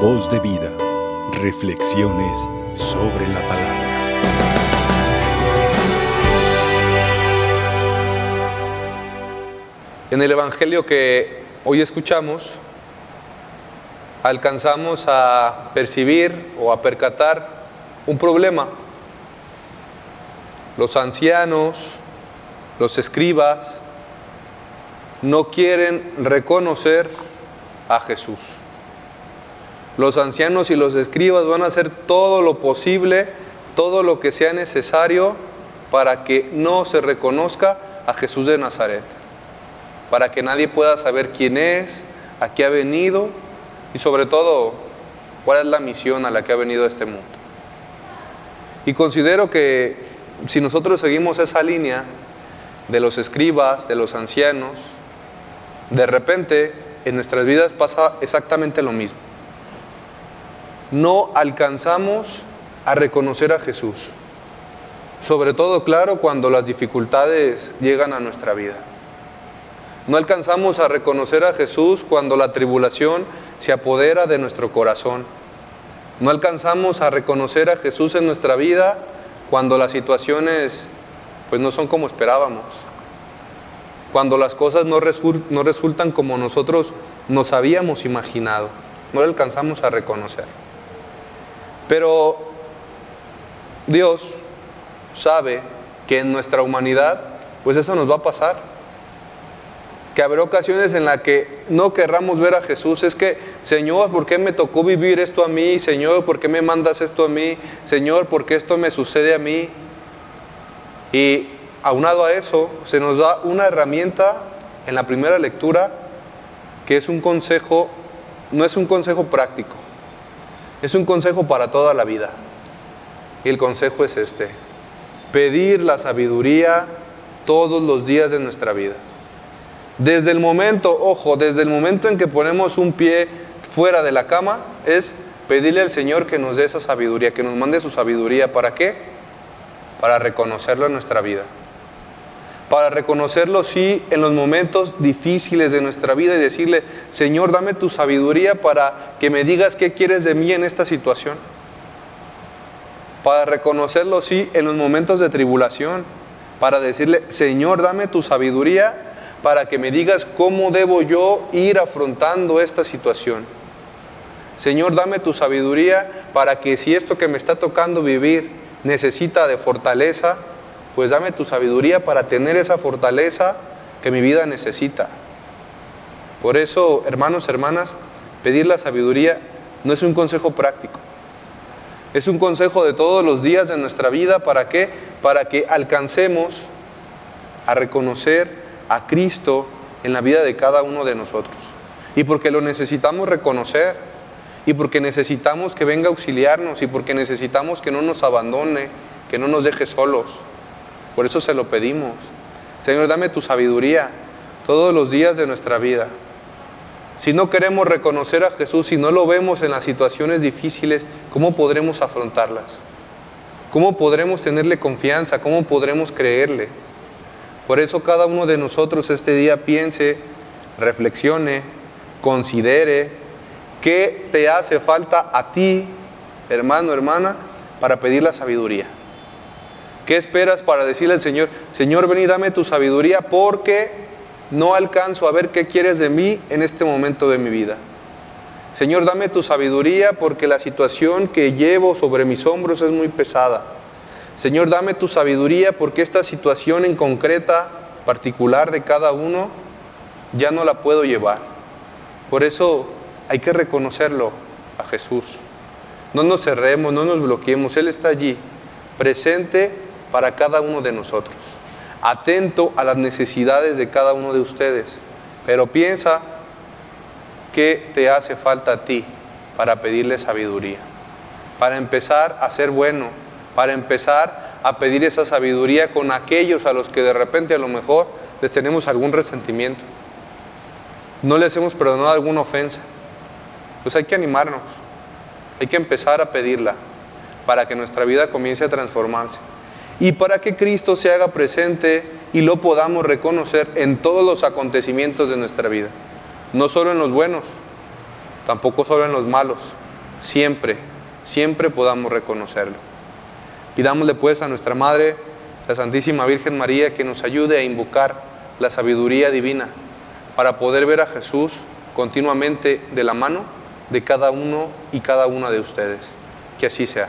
Voz 0.00 0.28
de 0.28 0.38
vida. 0.40 0.76
Reflexiones 1.40 2.46
sobre 2.74 3.26
la 3.28 3.40
palabra. 3.48 3.86
En 10.10 10.20
el 10.20 10.30
Evangelio 10.30 10.84
que 10.84 11.42
hoy 11.64 11.80
escuchamos, 11.80 12.50
alcanzamos 14.22 15.06
a 15.08 15.70
percibir 15.72 16.52
o 16.60 16.72
a 16.72 16.82
percatar 16.82 17.48
un 18.06 18.18
problema. 18.18 18.68
Los 20.76 20.94
ancianos, 20.98 21.78
los 22.78 22.98
escribas, 22.98 23.78
no 25.22 25.44
quieren 25.44 26.12
reconocer 26.18 27.08
a 27.88 27.98
Jesús. 28.00 28.40
Los 29.96 30.16
ancianos 30.18 30.70
y 30.70 30.76
los 30.76 30.94
escribas 30.94 31.46
van 31.46 31.62
a 31.62 31.66
hacer 31.66 31.90
todo 31.90 32.42
lo 32.42 32.58
posible, 32.58 33.28
todo 33.74 34.02
lo 34.02 34.20
que 34.20 34.32
sea 34.32 34.52
necesario 34.52 35.36
para 35.90 36.24
que 36.24 36.50
no 36.52 36.84
se 36.84 37.00
reconozca 37.00 37.78
a 38.06 38.14
Jesús 38.14 38.46
de 38.46 38.58
Nazaret, 38.58 39.02
para 40.10 40.30
que 40.30 40.42
nadie 40.42 40.68
pueda 40.68 40.96
saber 40.96 41.30
quién 41.30 41.56
es, 41.56 42.02
a 42.40 42.52
qué 42.52 42.64
ha 42.64 42.68
venido 42.68 43.30
y 43.94 43.98
sobre 43.98 44.26
todo 44.26 44.74
cuál 45.44 45.60
es 45.60 45.66
la 45.66 45.80
misión 45.80 46.26
a 46.26 46.30
la 46.30 46.42
que 46.42 46.52
ha 46.52 46.56
venido 46.56 46.84
a 46.84 46.88
este 46.88 47.06
mundo. 47.06 47.22
Y 48.84 48.92
considero 48.92 49.50
que 49.50 49.96
si 50.46 50.60
nosotros 50.60 51.00
seguimos 51.00 51.38
esa 51.38 51.62
línea 51.62 52.04
de 52.88 53.00
los 53.00 53.18
escribas, 53.18 53.88
de 53.88 53.96
los 53.96 54.14
ancianos, 54.14 54.72
de 55.90 56.06
repente 56.06 56.72
en 57.04 57.14
nuestras 57.14 57.46
vidas 57.46 57.72
pasa 57.72 58.14
exactamente 58.20 58.82
lo 58.82 58.92
mismo. 58.92 59.25
No 60.90 61.30
alcanzamos 61.34 62.42
a 62.84 62.94
reconocer 62.94 63.52
a 63.52 63.58
Jesús. 63.58 64.08
Sobre 65.26 65.54
todo, 65.54 65.84
claro, 65.84 66.16
cuando 66.16 66.50
las 66.50 66.64
dificultades 66.66 67.70
llegan 67.80 68.12
a 68.12 68.20
nuestra 68.20 68.54
vida. 68.54 68.76
No 70.06 70.16
alcanzamos 70.16 70.78
a 70.78 70.88
reconocer 70.88 71.42
a 71.44 71.52
Jesús 71.52 72.04
cuando 72.08 72.36
la 72.36 72.52
tribulación 72.52 73.24
se 73.58 73.72
apodera 73.72 74.26
de 74.26 74.38
nuestro 74.38 74.72
corazón. 74.72 75.24
No 76.20 76.30
alcanzamos 76.30 77.00
a 77.00 77.10
reconocer 77.10 77.70
a 77.70 77.76
Jesús 77.76 78.14
en 78.14 78.26
nuestra 78.26 78.56
vida 78.56 78.98
cuando 79.50 79.78
las 79.78 79.92
situaciones 79.92 80.84
pues 81.50 81.60
no 81.60 81.70
son 81.70 81.86
como 81.88 82.06
esperábamos 82.06 82.62
cuando 84.16 84.38
las 84.38 84.54
cosas 84.54 84.86
no, 84.86 84.98
resultan 85.00 86.10
como 86.10 86.38
nosotros 86.38 86.94
nos 87.28 87.52
habíamos 87.52 88.06
imaginado, 88.06 88.70
no 89.12 89.20
lo 89.20 89.26
alcanzamos 89.26 89.82
a 89.82 89.90
reconocer. 89.90 90.46
Pero 91.88 92.36
Dios 93.86 94.34
sabe 95.14 95.60
que 96.06 96.20
en 96.20 96.32
nuestra 96.32 96.62
humanidad, 96.62 97.20
pues 97.64 97.76
eso 97.76 97.94
nos 97.94 98.10
va 98.10 98.16
a 98.16 98.22
pasar. 98.22 98.56
Que 100.14 100.22
habrá 100.22 100.42
ocasiones 100.42 100.94
en 100.94 101.04
las 101.04 101.20
que 101.20 101.62
no 101.68 101.92
querramos 101.92 102.38
ver 102.38 102.54
a 102.54 102.62
Jesús. 102.62 103.02
Es 103.02 103.14
que, 103.14 103.38
Señor, 103.62 104.10
¿por 104.10 104.24
qué 104.24 104.38
me 104.38 104.52
tocó 104.52 104.82
vivir 104.82 105.20
esto 105.20 105.44
a 105.44 105.48
mí? 105.48 105.78
Señor, 105.78 106.24
¿por 106.24 106.40
qué 106.40 106.48
me 106.48 106.62
mandas 106.62 107.02
esto 107.02 107.26
a 107.26 107.28
mí? 107.28 107.58
Señor, 107.84 108.26
¿por 108.26 108.46
qué 108.46 108.54
esto 108.54 108.78
me 108.78 108.90
sucede 108.90 109.34
a 109.34 109.38
mí? 109.38 109.68
Y 111.12 111.48
aunado 111.82 112.24
a 112.24 112.32
eso, 112.32 112.70
se 112.84 112.98
nos 112.98 113.18
da 113.18 113.40
una 113.44 113.66
herramienta 113.66 114.42
en 114.86 114.94
la 114.94 115.06
primera 115.06 115.38
lectura 115.38 115.92
que 116.86 116.96
es 116.96 117.08
un 117.08 117.20
consejo, 117.20 117.88
no 118.52 118.64
es 118.64 118.76
un 118.76 118.86
consejo 118.86 119.24
práctico, 119.24 119.74
es 120.82 120.94
un 120.94 121.04
consejo 121.04 121.46
para 121.46 121.70
toda 121.70 121.94
la 121.94 122.04
vida. 122.04 122.30
Y 123.44 123.48
el 123.48 123.58
consejo 123.58 124.04
es 124.04 124.16
este, 124.16 124.48
pedir 125.32 125.80
la 125.80 125.98
sabiduría 125.98 126.86
todos 127.44 127.82
los 127.82 128.06
días 128.06 128.30
de 128.30 128.38
nuestra 128.38 128.72
vida. 128.72 128.94
Desde 129.98 130.30
el 130.30 130.40
momento, 130.40 130.96
ojo, 131.00 131.36
desde 131.36 131.62
el 131.62 131.68
momento 131.68 132.08
en 132.08 132.18
que 132.18 132.26
ponemos 132.26 132.76
un 132.76 132.92
pie 132.92 133.28
fuera 133.74 134.02
de 134.02 134.12
la 134.12 134.26
cama, 134.26 134.58
es 134.84 135.14
pedirle 135.48 135.80
al 135.80 135.90
Señor 135.90 136.26
que 136.26 136.38
nos 136.38 136.56
dé 136.56 136.64
esa 136.64 136.80
sabiduría, 136.80 137.32
que 137.32 137.42
nos 137.42 137.54
mande 137.54 137.80
su 137.80 137.90
sabiduría. 137.90 138.52
¿Para 138.52 138.74
qué? 138.74 138.94
Para 140.00 140.18
reconocerlo 140.18 140.86
en 140.86 140.92
nuestra 140.92 141.20
vida 141.20 141.42
para 142.68 142.90
reconocerlo 142.90 143.62
sí 143.62 144.02
en 144.10 144.20
los 144.20 144.32
momentos 144.32 144.94
difíciles 144.98 145.70
de 145.70 145.80
nuestra 145.80 146.14
vida 146.14 146.34
y 146.34 146.38
decirle, 146.38 146.82
Señor, 147.10 147.52
dame 147.52 147.74
tu 147.74 147.90
sabiduría 147.90 148.56
para 148.56 149.14
que 149.20 149.30
me 149.30 149.44
digas 149.44 149.76
qué 149.76 149.92
quieres 149.92 150.24
de 150.24 150.34
mí 150.34 150.52
en 150.52 150.64
esta 150.64 150.84
situación. 150.84 151.36
Para 153.22 153.44
reconocerlo 153.44 154.20
sí 154.20 154.50
en 154.52 154.64
los 154.64 154.74
momentos 154.74 155.20
de 155.20 155.30
tribulación, 155.30 156.04
para 156.58 156.80
decirle, 156.80 157.22
Señor, 157.28 157.82
dame 157.82 158.08
tu 158.08 158.22
sabiduría 158.22 158.94
para 159.42 159.66
que 159.66 159.78
me 159.78 159.92
digas 159.92 160.26
cómo 160.26 160.70
debo 160.70 161.02
yo 161.02 161.48
ir 161.52 161.78
afrontando 161.78 162.60
esta 162.60 162.82
situación. 162.84 163.44
Señor, 164.56 164.94
dame 164.94 165.18
tu 165.18 165.34
sabiduría 165.34 166.24
para 166.32 166.60
que 166.60 166.76
si 166.76 166.94
esto 166.94 167.18
que 167.18 167.28
me 167.28 167.38
está 167.38 167.56
tocando 167.56 168.02
vivir 168.02 168.50
necesita 168.82 169.46
de 169.46 169.58
fortaleza, 169.58 170.36
pues 170.96 171.10
dame 171.10 171.30
tu 171.30 171.44
sabiduría 171.44 172.04
para 172.04 172.26
tener 172.26 172.56
esa 172.56 172.78
fortaleza 172.78 173.56
que 174.02 174.10
mi 174.10 174.22
vida 174.22 174.46
necesita. 174.46 175.08
Por 176.40 176.56
eso, 176.56 177.04
hermanos, 177.06 177.48
hermanas, 177.50 177.94
pedir 178.42 178.66
la 178.66 178.78
sabiduría 178.78 179.38
no 179.84 179.92
es 179.92 180.02
un 180.02 180.14
consejo 180.14 180.52
práctico. 180.52 180.98
Es 182.14 182.28
un 182.28 182.38
consejo 182.38 182.82
de 182.82 182.94
todos 182.94 183.22
los 183.22 183.42
días 183.42 183.68
de 183.68 183.76
nuestra 183.76 184.08
vida. 184.08 184.38
¿Para 184.38 184.70
qué? 184.70 184.88
Para 185.20 185.44
que 185.44 185.66
alcancemos 185.68 186.62
a 187.66 187.74
reconocer 187.74 188.50
a 188.88 189.06
Cristo 189.06 189.66
en 190.02 190.14
la 190.14 190.22
vida 190.22 190.42
de 190.44 190.56
cada 190.56 190.82
uno 190.82 191.04
de 191.04 191.14
nosotros. 191.14 191.56
Y 192.14 192.24
porque 192.24 192.50
lo 192.50 192.62
necesitamos 192.62 193.28
reconocer. 193.28 193.96
Y 194.64 194.72
porque 194.72 195.02
necesitamos 195.02 195.74
que 195.74 195.84
venga 195.84 196.06
a 196.06 196.10
auxiliarnos. 196.10 196.80
Y 196.80 196.86
porque 196.86 197.12
necesitamos 197.12 197.82
que 197.82 197.90
no 197.90 198.00
nos 198.00 198.22
abandone, 198.22 198.88
que 199.28 199.38
no 199.38 199.46
nos 199.46 199.64
deje 199.64 199.84
solos. 199.84 200.38
Por 201.16 201.26
eso 201.26 201.40
se 201.40 201.54
lo 201.54 201.68
pedimos. 201.68 202.12
Señor, 202.82 203.08
dame 203.08 203.30
tu 203.30 203.40
sabiduría 203.40 204.10
todos 204.66 204.94
los 204.94 205.10
días 205.10 205.36
de 205.36 205.46
nuestra 205.46 205.78
vida. 205.78 206.08
Si 207.18 207.32
no 207.32 207.48
queremos 207.48 207.86
reconocer 207.88 208.44
a 208.44 208.50
Jesús, 208.50 208.88
si 208.88 208.98
no 208.98 209.10
lo 209.10 209.26
vemos 209.26 209.62
en 209.62 209.70
las 209.70 209.84
situaciones 209.84 210.42
difíciles, 210.42 211.06
¿cómo 211.32 211.56
podremos 211.56 212.02
afrontarlas? 212.02 212.64
¿Cómo 213.72 213.96
podremos 213.96 214.42
tenerle 214.42 214.78
confianza? 214.78 215.40
¿Cómo 215.40 215.62
podremos 215.62 216.12
creerle? 216.12 216.68
Por 217.66 217.80
eso 217.80 218.02
cada 218.02 218.26
uno 218.26 218.46
de 218.46 218.58
nosotros 218.58 219.08
este 219.10 219.32
día 219.32 219.64
piense, 219.64 220.18
reflexione, 220.78 221.62
considere 222.20 223.10
qué 223.80 224.28
te 224.30 224.48
hace 224.48 224.78
falta 224.78 225.30
a 225.32 225.52
ti, 225.52 225.86
hermano, 226.50 226.92
hermana, 226.92 227.36
para 227.80 227.98
pedir 227.98 228.22
la 228.22 228.32
sabiduría. 228.32 228.86
¿Qué 230.06 230.16
esperas 230.16 230.62
para 230.62 230.84
decirle 230.84 231.14
al 231.14 231.20
Señor, 231.20 231.48
Señor, 231.72 232.06
ven 232.06 232.20
y 232.20 232.26
dame 232.26 232.52
tu 232.52 232.64
sabiduría 232.64 233.22
porque 233.22 233.90
no 234.52 234.76
alcanzo 234.76 235.26
a 235.26 235.32
ver 235.32 235.48
qué 235.48 235.66
quieres 235.66 235.98
de 235.98 236.08
mí 236.08 236.40
en 236.48 236.62
este 236.62 236.84
momento 236.84 237.28
de 237.28 237.38
mi 237.38 237.50
vida? 237.50 237.76
Señor, 238.74 239.04
dame 239.04 239.28
tu 239.28 239.42
sabiduría 239.42 240.12
porque 240.12 240.46
la 240.46 240.60
situación 240.60 241.26
que 241.26 241.54
llevo 241.54 241.96
sobre 241.96 242.24
mis 242.24 242.46
hombros 242.46 242.82
es 242.82 242.92
muy 242.92 243.08
pesada. 243.08 243.64
Señor, 244.38 244.70
dame 244.70 244.94
tu 244.94 245.08
sabiduría 245.08 245.72
porque 245.72 246.02
esta 246.02 246.22
situación 246.22 246.84
en 246.84 246.94
concreta, 246.94 247.68
particular 248.04 248.70
de 248.70 248.82
cada 248.82 249.10
uno, 249.10 249.48
ya 250.34 250.52
no 250.52 250.64
la 250.64 250.82
puedo 250.82 251.02
llevar. 251.02 251.38
Por 252.30 252.44
eso 252.44 252.86
hay 253.28 253.40
que 253.40 253.52
reconocerlo 253.52 254.30
a 254.78 254.84
Jesús. 254.84 255.38
No 256.14 256.22
nos 256.22 256.42
cerremos, 256.42 256.92
no 256.92 257.04
nos 257.04 257.20
bloqueemos. 257.20 257.76
Él 257.76 257.88
está 257.88 258.08
allí, 258.08 258.36
presente 258.98 259.85
para 260.12 260.34
cada 260.34 260.60
uno 260.60 260.80
de 260.80 260.92
nosotros, 260.92 261.34
atento 262.02 262.72
a 262.76 262.84
las 262.84 262.96
necesidades 262.96 263.76
de 263.76 263.90
cada 263.90 264.12
uno 264.12 264.32
de 264.32 264.40
ustedes, 264.40 264.96
pero 265.44 265.66
piensa 265.66 266.20
qué 267.52 267.90
te 267.94 268.10
hace 268.10 268.36
falta 268.36 268.72
a 268.72 268.84
ti 268.84 269.04
para 269.56 269.80
pedirle 269.80 270.18
sabiduría, 270.18 270.78
para 271.58 271.76
empezar 271.76 272.38
a 272.40 272.50
ser 272.50 272.70
bueno, 272.70 273.08
para 273.54 273.72
empezar 273.72 274.58
a 274.62 274.78
pedir 274.78 275.04
esa 275.04 275.24
sabiduría 275.24 275.92
con 275.92 276.10
aquellos 276.10 276.66
a 276.66 276.72
los 276.72 276.88
que 276.88 277.02
de 277.02 277.12
repente 277.12 277.54
a 277.54 277.58
lo 277.58 277.68
mejor 277.68 278.08
les 278.42 278.50
tenemos 278.50 278.88
algún 278.88 279.12
resentimiento, 279.12 279.80
no 281.22 281.38
les 281.38 281.56
hemos 281.56 281.74
perdonado 281.74 282.10
alguna 282.10 282.42
ofensa. 282.42 282.80
Pues 283.82 283.96
hay 283.96 284.04
que 284.04 284.14
animarnos, 284.14 284.60
hay 285.60 285.66
que 285.66 285.76
empezar 285.76 286.20
a 286.20 286.30
pedirla 286.30 286.74
para 287.46 287.66
que 287.66 287.74
nuestra 287.74 288.04
vida 288.04 288.28
comience 288.28 288.64
a 288.64 288.68
transformarse 288.68 289.38
y 290.00 290.12
para 290.12 290.40
que 290.40 290.56
Cristo 290.56 290.96
se 290.96 291.12
haga 291.12 291.28
presente 291.28 292.04
y 292.32 292.42
lo 292.42 292.56
podamos 292.56 293.06
reconocer 293.06 293.68
en 293.76 293.96
todos 293.96 294.24
los 294.24 294.44
acontecimientos 294.44 295.30
de 295.30 295.36
nuestra 295.36 295.68
vida. 295.68 295.88
No 296.52 296.68
solo 296.68 296.92
en 296.92 296.98
los 296.98 297.10
buenos, 297.10 297.44
tampoco 298.46 298.84
solo 298.84 299.04
en 299.04 299.12
los 299.12 299.24
malos, 299.26 299.58
siempre, 300.20 300.76
siempre 301.24 301.70
podamos 301.70 302.12
reconocerlo. 302.12 302.74
Pidámosle 303.74 304.14
pues 304.14 304.42
a 304.42 304.48
nuestra 304.48 304.74
Madre, 304.74 305.16
la 305.68 305.74
Santísima 305.74 306.26
Virgen 306.26 306.56
María, 306.56 306.94
que 306.94 307.04
nos 307.04 307.24
ayude 307.24 307.58
a 307.58 307.62
invocar 307.62 308.22
la 308.60 308.70
sabiduría 308.70 309.30
divina 309.30 309.68
para 310.34 310.58
poder 310.58 310.86
ver 310.86 311.00
a 311.00 311.06
Jesús 311.06 311.52
continuamente 311.94 312.80
de 312.92 313.04
la 313.04 313.14
mano 313.14 313.44
de 313.90 314.02
cada 314.02 314.30
uno 314.30 314.68
y 314.92 315.00
cada 315.00 315.26
una 315.26 315.50
de 315.50 315.60
ustedes. 315.60 316.00
Que 316.58 316.66
así 316.66 316.86
sea. 316.86 317.08